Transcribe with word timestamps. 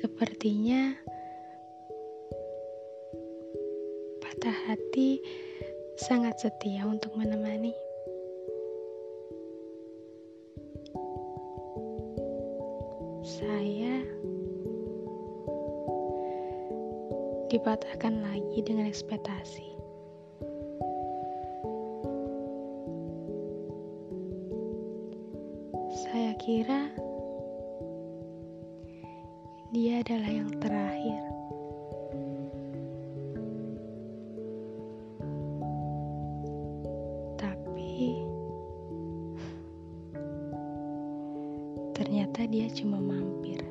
Sepertinya 0.00 0.96
patah 4.24 4.58
hati 4.64 5.20
sangat 6.00 6.40
setia 6.40 6.88
untuk 6.88 7.12
menemani. 7.20 7.76
Saya 13.20 14.00
dipatahkan 17.52 18.24
lagi 18.24 18.64
dengan 18.64 18.88
ekspektasi. 18.88 19.68
Saya 26.08 26.32
kira 26.40 27.09
dia 29.70 30.02
adalah 30.02 30.30
yang 30.34 30.50
terakhir. 30.58 31.22
Tapi 37.38 38.18
ternyata 41.94 42.50
dia 42.50 42.66
cuma 42.74 42.98
mampir. 42.98 43.62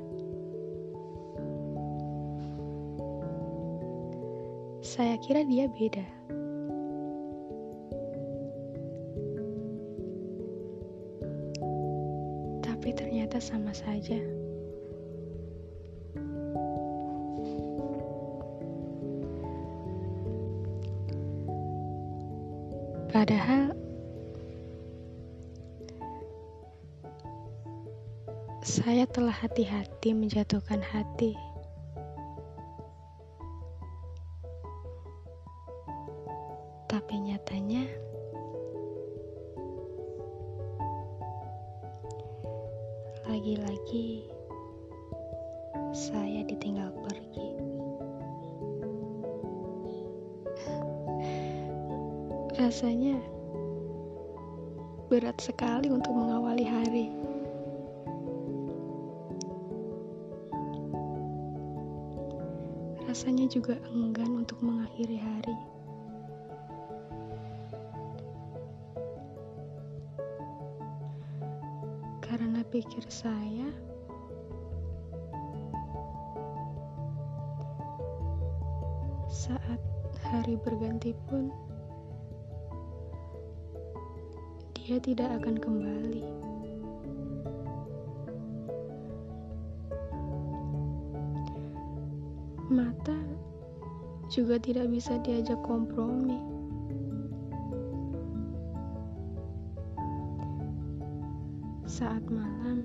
Saya 4.80 5.20
kira 5.20 5.44
dia 5.44 5.67
beda. 5.67 6.08
Tapi 12.64 12.88
ternyata 12.95 13.44
sama 13.44 13.75
saja. 13.75 14.39
Padahal 23.09 23.73
saya 28.61 29.09
telah 29.09 29.33
hati-hati 29.33 30.13
menjatuhkan 30.13 30.77
hati. 30.77 31.33
Tapi 36.85 37.13
nyatanya 37.17 37.89
lagi-lagi 43.25 44.30
saya 45.97 46.45
ditinggal 46.45 46.93
pergi. 47.09 47.48
Rasanya 52.59 53.15
berat 55.07 55.39
sekali 55.39 55.88
untuk 55.88 56.11
mengawali 56.11 56.67
hari. 56.67 57.07
Rasanya 63.07 63.47
juga 63.47 63.80
enggan 63.95 64.43
untuk 64.43 64.59
mengakhiri 64.59 65.15
hari. 65.15 65.55
Karena 72.19 72.59
pikir 72.67 73.07
saya, 73.07 73.71
saat 79.31 79.80
hari 80.27 80.59
berganti 80.59 81.15
pun, 81.31 81.55
dia 84.89 84.98
tidak 84.98 85.30
akan 85.38 85.61
kembali. 85.61 86.26
Mata 92.73 93.22
juga 94.33 94.58
tidak 94.58 94.89
bisa 94.89 95.22
diajak 95.22 95.61
kompromi. 95.61 96.42
Saat 101.86 102.26
malam, 102.26 102.82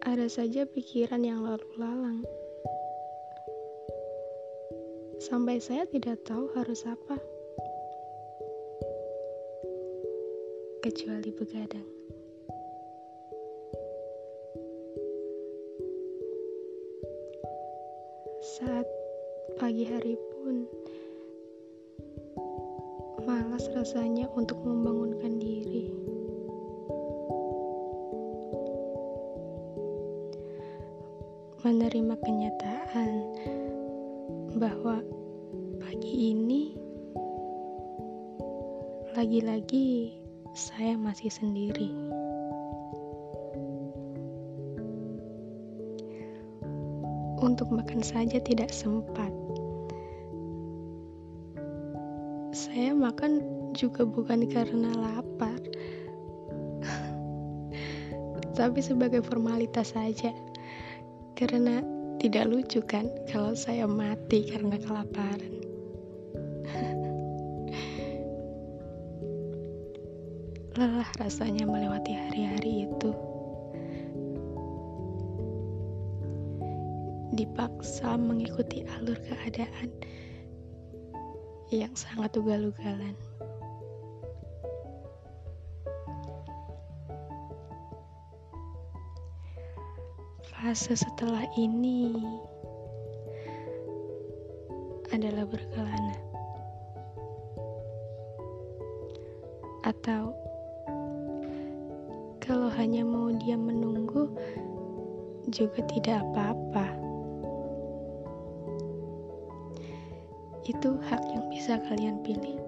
ada 0.00 0.24
saja 0.32 0.64
pikiran 0.64 1.20
yang 1.20 1.44
lalu 1.44 1.68
lalang. 1.76 2.24
Sampai 5.28 5.60
saya 5.60 5.84
tidak 5.84 6.24
tahu 6.24 6.48
harus 6.56 6.88
apa. 6.88 7.20
Kecuali 10.80 11.28
begadang. 11.36 11.84
Saat 18.40 18.88
pagi 19.60 19.84
hari 19.84 20.16
pun 20.32 20.64
malas 23.28 23.68
rasanya 23.76 24.32
untuk 24.32 24.56
membangunkan 24.64 25.36
diri. 25.36 25.92
Menerima 31.60 32.16
kenyataan 32.16 33.12
bahwa 34.56 35.17
pagi 35.88 36.36
ini 36.36 36.76
lagi-lagi 39.16 40.20
saya 40.52 41.00
masih 41.00 41.32
sendiri. 41.32 41.88
Untuk 47.40 47.72
makan 47.72 48.04
saja 48.04 48.36
tidak 48.36 48.68
sempat. 48.68 49.32
Saya 52.52 52.92
makan 52.92 53.40
juga 53.72 54.04
bukan 54.04 54.44
karena 54.44 54.92
lapar, 54.92 55.56
tapi 58.60 58.84
sebagai 58.84 59.24
formalitas 59.24 59.96
saja. 59.96 60.36
Karena 61.32 61.80
tidak 62.20 62.44
lucu 62.44 62.84
kan 62.84 63.08
kalau 63.24 63.56
saya 63.56 63.88
mati 63.88 64.52
karena 64.52 64.76
kelaparan. 64.76 65.67
Lelah 70.78 71.10
rasanya 71.18 71.66
melewati 71.66 72.14
hari-hari 72.14 72.86
itu. 72.86 73.10
Dipaksa 77.34 78.14
mengikuti 78.14 78.86
alur 78.98 79.18
keadaan 79.18 79.90
yang 81.74 81.90
sangat 81.98 82.30
ugal-ugalan. 82.38 83.18
Fase 90.46 90.94
setelah 90.94 91.42
ini 91.58 92.14
adalah 95.10 95.42
berkelana, 95.46 96.18
atau 99.88 100.36
kalau 102.44 102.68
hanya 102.76 103.04
mau 103.04 103.32
dia 103.32 103.56
menunggu, 103.56 104.28
juga 105.48 105.80
tidak 105.88 106.20
apa-apa. 106.28 106.86
Itu 110.68 111.00
hak 111.00 111.22
yang 111.32 111.48
bisa 111.48 111.80
kalian 111.88 112.20
pilih. 112.20 112.60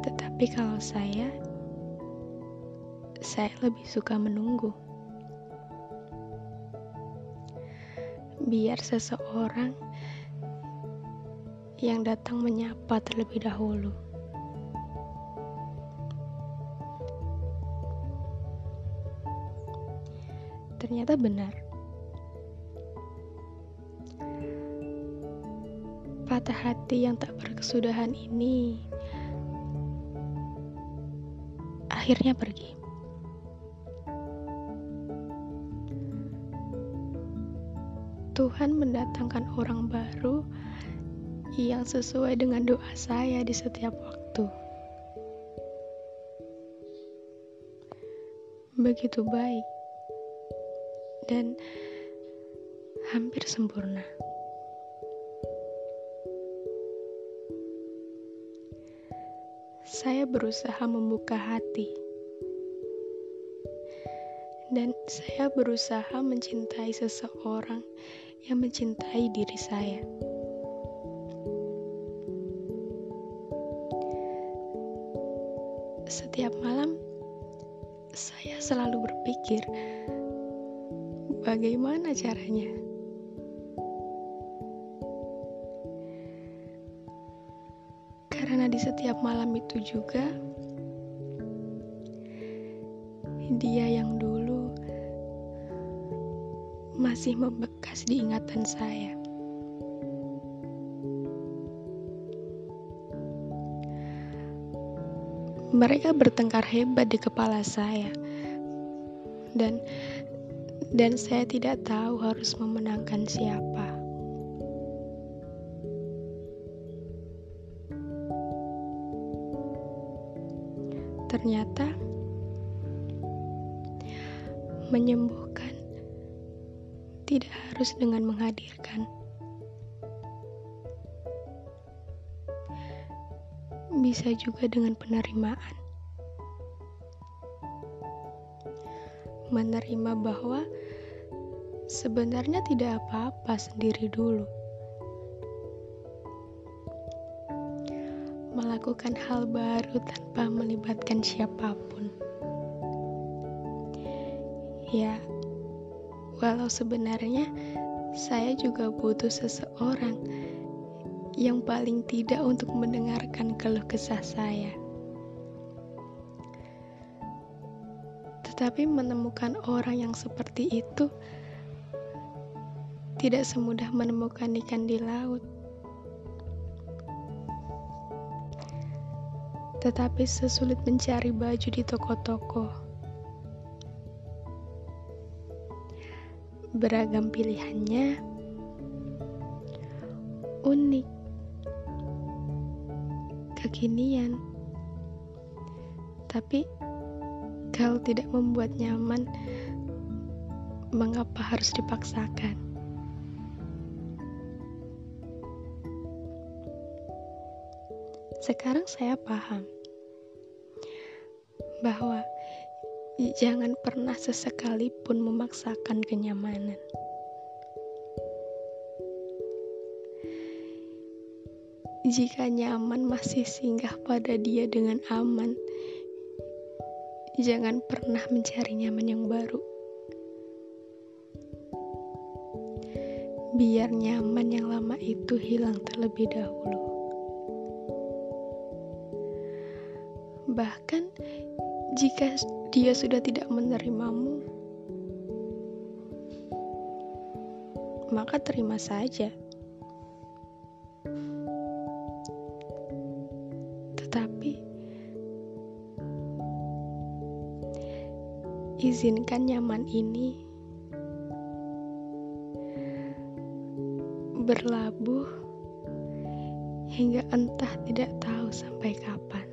Tetapi 0.00 0.44
kalau 0.56 0.80
saya, 0.80 1.28
saya 3.20 3.52
lebih 3.60 3.84
suka 3.84 4.16
menunggu. 4.16 4.72
Biar 8.44 8.80
seseorang 8.80 9.85
yang 11.84 12.00
datang 12.00 12.40
menyapa 12.40 12.96
terlebih 13.04 13.44
dahulu. 13.44 13.92
Ternyata 20.80 21.20
benar. 21.20 21.52
Patah 26.24 26.56
hati 26.56 27.04
yang 27.04 27.20
tak 27.20 27.36
berkesudahan 27.36 28.16
ini 28.16 28.80
akhirnya 31.92 32.32
pergi. 32.32 32.76
Tuhan 38.36 38.76
mendatangkan 38.76 39.48
orang 39.56 39.88
baru 39.88 40.44
yang 41.56 41.88
sesuai 41.88 42.36
dengan 42.36 42.68
doa 42.68 42.92
saya 42.92 43.40
di 43.40 43.56
setiap 43.56 43.96
waktu. 43.96 44.44
Begitu 48.76 49.24
baik 49.24 49.66
dan 51.32 51.56
hampir 53.08 53.40
sempurna. 53.48 54.04
Saya 59.86 60.28
berusaha 60.28 60.84
membuka 60.84 61.38
hati, 61.40 61.88
dan 64.74 64.92
saya 65.08 65.48
berusaha 65.54 66.20
mencintai 66.20 66.92
seseorang 66.92 67.80
yang 68.44 68.60
mencintai 68.60 69.30
diri 69.32 69.56
saya. 69.56 70.25
Setiap 76.36 76.52
malam, 76.60 76.92
saya 78.12 78.60
selalu 78.60 79.08
berpikir, 79.08 79.64
bagaimana 81.48 82.12
caranya. 82.12 82.76
Karena 88.28 88.68
di 88.68 88.76
setiap 88.76 89.16
malam 89.24 89.56
itu 89.56 89.80
juga, 89.80 90.28
dia 93.56 93.96
yang 93.96 94.20
dulu 94.20 94.76
masih 97.00 97.32
membekas 97.40 98.04
di 98.04 98.20
ingatan 98.20 98.68
saya. 98.68 99.16
Mereka 105.74 106.14
bertengkar 106.14 106.62
hebat 106.62 107.10
di 107.10 107.18
kepala 107.18 107.66
saya, 107.66 108.06
dan 109.58 109.82
dan 110.94 111.18
saya 111.18 111.42
tidak 111.42 111.82
tahu 111.82 112.22
harus 112.22 112.54
memenangkan 112.54 113.26
siapa. 113.26 113.86
Ternyata 121.26 121.90
menyembuhkan 124.94 125.74
tidak 127.26 127.50
harus 127.70 127.90
dengan 127.98 128.22
menghadirkan. 128.22 129.15
Bisa 134.06 134.30
juga 134.38 134.70
dengan 134.70 134.94
penerimaan. 134.94 135.74
Menerima 139.50 140.14
bahwa 140.14 140.62
sebenarnya 141.90 142.62
tidak 142.70 143.02
apa-apa 143.02 143.58
sendiri 143.58 144.06
dulu. 144.14 144.46
Melakukan 148.54 149.18
hal 149.26 149.42
baru 149.50 149.98
tanpa 150.06 150.54
melibatkan 150.54 151.18
siapa 151.26 151.74
pun. 151.90 152.06
Ya, 154.94 155.18
walau 156.38 156.70
sebenarnya 156.70 157.50
saya 158.14 158.54
juga 158.54 158.94
butuh 158.94 159.34
seseorang 159.34 160.14
yang 161.36 161.60
paling 161.60 162.00
tidak 162.08 162.40
untuk 162.40 162.72
mendengarkan 162.72 163.52
keluh 163.60 163.84
kesah 163.84 164.24
saya. 164.24 164.72
Tetapi 168.48 168.88
menemukan 168.88 169.60
orang 169.68 170.00
yang 170.00 170.14
seperti 170.16 170.80
itu 170.80 171.12
tidak 173.20 173.44
semudah 173.44 173.92
menemukan 173.92 174.56
ikan 174.64 174.88
di 174.88 174.96
laut. 174.96 175.44
Tetapi 179.84 180.24
sesulit 180.24 180.80
mencari 180.88 181.36
baju 181.36 181.68
di 181.68 181.84
toko-toko. 181.84 182.72
Beragam 186.72 187.28
pilihannya 187.28 188.36
unik 190.64 191.15
kekinian. 193.66 194.38
Tapi 196.30 196.62
kalau 197.74 197.98
tidak 198.06 198.30
membuat 198.30 198.70
nyaman, 198.78 199.26
mengapa 200.94 201.42
harus 201.42 201.74
dipaksakan? 201.74 202.54
Sekarang 208.46 208.86
saya 208.86 209.18
paham 209.18 209.66
bahwa 211.82 212.22
jangan 213.42 213.74
pernah 213.82 214.14
sesekali 214.14 214.94
pun 215.02 215.18
memaksakan 215.18 216.06
kenyamanan. 216.06 216.78
Jika 222.16 222.48
nyaman 222.48 223.04
masih 223.04 223.44
singgah 223.44 223.92
pada 224.08 224.40
dia 224.40 224.64
dengan 224.64 224.96
aman, 225.12 225.52
jangan 227.36 227.84
pernah 227.92 228.24
mencari 228.32 228.72
nyaman 228.72 229.04
yang 229.04 229.28
baru. 229.28 229.60
Biar 233.60 233.92
nyaman 233.92 234.48
yang 234.48 234.72
lama 234.72 234.96
itu 234.96 235.36
hilang 235.36 235.76
terlebih 235.92 236.32
dahulu. 236.32 236.80
Bahkan 240.56 241.12
jika 242.00 242.32
dia 242.72 242.96
sudah 242.96 243.20
tidak 243.20 243.44
menerimamu, 243.52 244.40
maka 248.08 248.40
terima 248.40 248.80
saja. 248.80 249.28
Izinkan 258.76 259.48
nyaman 259.48 259.88
ini 259.88 260.36
berlabuh 264.44 265.24
hingga 266.92 267.24
entah 267.32 267.72
tidak 267.88 268.12
tahu 268.20 268.52
sampai 268.52 268.92
kapan. 269.00 269.45